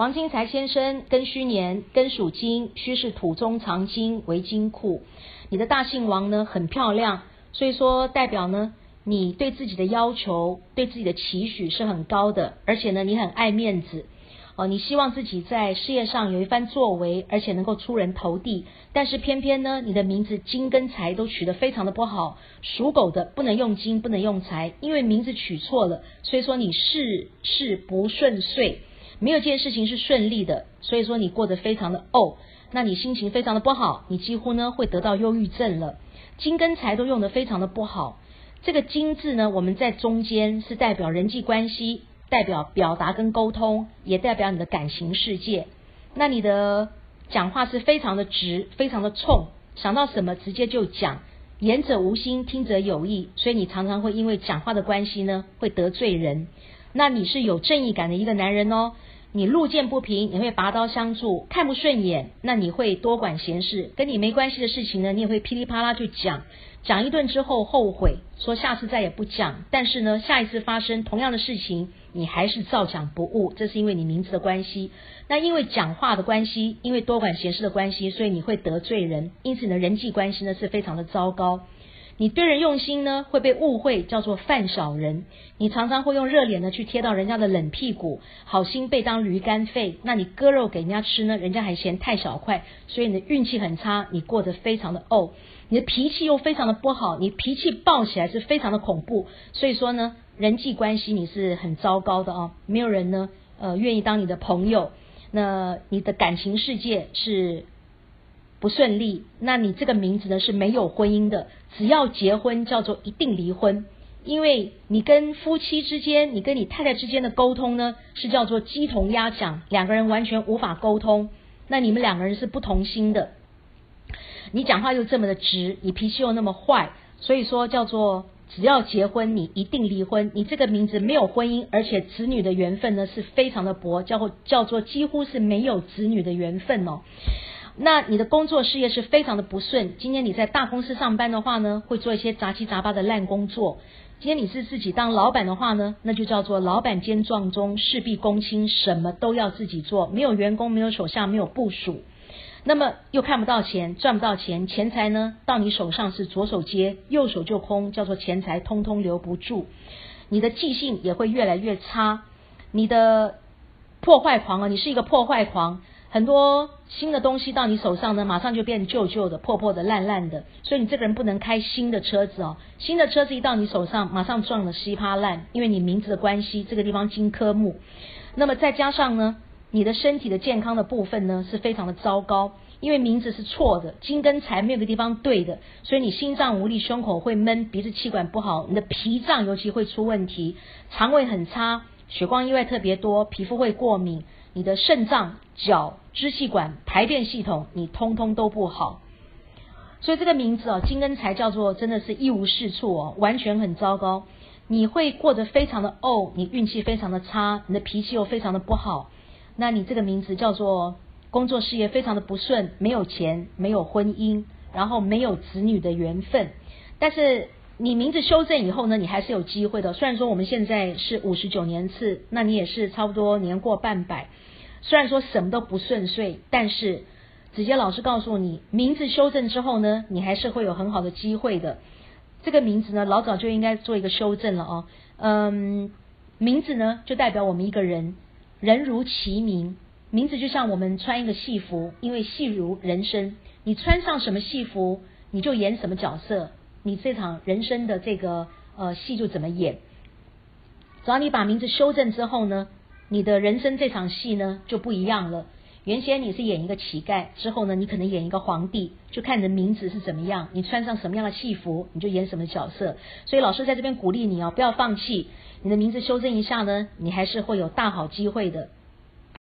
[0.00, 5.02] 王金财先生庚戌年，庚属金，戌是土中藏金为金库。
[5.50, 7.20] 你的大姓王呢很漂亮，
[7.52, 8.72] 所以说代表呢
[9.04, 14.06] 你对自己的要求、对自己的期许是很高的，而且呢你很爱面子。
[14.56, 18.64] 哦，你希望自己在事业上有一番作为，而且能够出人头地，
[18.94, 22.38] 但是偏偏呢，你的名字金跟财都取得非常的不好。
[22.62, 28.80] 属狗的不能用金，不能用财，因为名字取错了，所以说你事事不顺遂，
[29.20, 32.34] 没有件事情是顺利的，所以说你过得非常的怄，
[32.72, 35.98] 那你心情非常的不好，你几乎呢会得到忧郁症了。
[36.38, 38.18] 金跟财都用得非常的不好，
[38.62, 42.02] 这个金字呢，我们在中间是代表人际关系。
[42.30, 45.66] 代表表达跟沟通，也代表你的感情世界。
[46.14, 46.90] 那你的
[47.28, 51.22] 讲话是非常的直，非常的冲，想到什么直接就讲，
[51.58, 56.46] 言者无心，听者有意，所以你常常会因为讲话的关系呢，会得罪人。
[56.92, 58.92] 那你是有正义感的一个男人哦。
[59.32, 63.92] 你路见不平，你会拔刀相助；看不顺眼，那你会多管闲事。
[63.96, 66.42] 跟你没关系的事情呢，你也会噼里啪啦就讲。
[66.82, 69.64] 讲一顿之后后悔，说下次再也不讲。
[69.70, 73.52] 但是呢，下一次发生同样的事情，你还是照讲不误。
[73.54, 74.90] 这是因为你名字的关系。
[75.28, 79.30] 那因为讲话的关系，因为多管闲事的关系，所以你会得罪人。
[79.42, 81.60] 因此你的人际关系呢是非常的糟糕。
[82.20, 85.24] 你对人用心呢，会被误会叫做犯小人。
[85.56, 89.96] 你常常会用热脸呢去贴到人家的冷屁股，好心被当驴肝肺。
[90.02, 95.30] 那你割肉给人家吃呢，人家还嫌太小块，所以你的运气很差，你过得非常的怄。
[95.70, 99.26] 你的脾气又非常的不好，你脾气暴起来是非常的恐怖。
[99.54, 104.90] 所以说呢，人际关系你是很糟糕的啊，没有人呢呃愿意当你的朋友。
[105.30, 107.64] 那你的感情世界是。
[108.60, 111.48] 不顺利，那你这个名字呢是没有婚姻的。
[111.78, 113.86] 只要结婚，叫做一定离婚，
[114.22, 121.30] 因为你跟夫妻之间，你跟你太太之间的沟通呢，是叫做鸡同鸭讲，两个人完全无法沟通。
[121.68, 123.30] 那你们两个人是不同心的。
[124.52, 130.32] 你讲话又这么的直，你脾气又那么坏，所以说叫做只要结婚，你一定离婚。
[130.34, 137.00] 你这个名字没有婚姻，而且子女的缘分呢是非常的薄，叫做叫做几乎是没有子女的缘分哦。
[137.82, 139.96] 那你的工作事业是非常的不顺。
[139.96, 143.78] 今天你在大公司上班的话呢，会做一些杂七杂八的烂工作。
[144.18, 152.02] 今天你是自己当老板的话呢，那就叫做老板兼壮中，事必躬亲，什么都要自己做，没有员工，没有手下，没有部署。
[152.64, 159.64] 那么又看不到钱，赚不到钱，钱财呢到你手上是左手接，右手就空，叫做钱财通通留不住。
[160.28, 162.24] 你的记性也会越来越差，
[162.72, 163.36] 你的
[164.02, 165.80] 破坏狂啊，你是一个破坏狂。
[166.12, 172.56] 很多新的东西到你手上呢，马上就变旧旧的、破破的、烂烂的，所以你这个人不能开新的车子哦。
[172.78, 177.76] 新的车子一到你手上，马上撞得稀巴烂，因为你名字的关系，这个地方金科木。
[178.34, 179.36] 那么再加上呢，
[179.70, 190.56] 你的身体的健康的部分呢，是非常的糟糕，因为名字是错的，金跟财没有个地方对的，所以你心脏无力，胸口会闷，鼻子气管不好，你的脾脏尤其会出问题，
[190.90, 194.24] 肠胃很差，血光意外特别多，皮肤会过敏。
[194.52, 199.00] 你的肾脏、脚、支气管、排便系统，你通通都不好，
[200.00, 204.24] 所以这个名字哦，金根财叫做真的是一无是处哦，完全很糟糕。
[204.66, 209.10] 你会过得非常的哦，你运气非常的差，你的脾气又非常的不好。
[209.54, 210.96] 那你这个名字叫做
[211.30, 216.50] 工作事业非常的不顺，没有钱，没有婚姻，然后没有子女的缘分。
[216.98, 217.48] 但是
[217.82, 219.94] 你名字修正以后呢，你还是有机会的。
[219.94, 224.28] 虽然说我们现在是五十九年次，那你也是差不多年过半百。
[224.82, 227.04] 虽然说什么都不顺遂，但是
[227.54, 231.78] 子杰老师告诉你，名字修正之后呢，你还是会有很好的机会的。
[232.42, 234.84] 这个名字呢，老早就应该做一个修正了哦。
[235.16, 235.90] 嗯，
[236.36, 238.14] 名字呢，就代表我们一个人，
[238.60, 239.78] 人如其名，
[240.10, 246.50] 名字就像我们穿一个戏服，因为戏如人生，你穿上什么戏服，你就演什么角色，
[246.82, 249.78] 你这场人生的这个呃戏就怎么演。
[251.04, 252.68] 只要你把名字修正之后呢。
[253.12, 255.44] 你的人生这场戏呢就不一样了。
[255.82, 262.96] 原先你是演一个乞丐，之后呢你可能演一个皇帝，就看你的名字是怎么样，你穿上什么样的戏服，你就演什么角色。
[263.26, 265.26] 所以老师在这边鼓励你哦，不要放弃，
[265.62, 268.68] 你的名字修正一下呢，你还是会有大好机会的。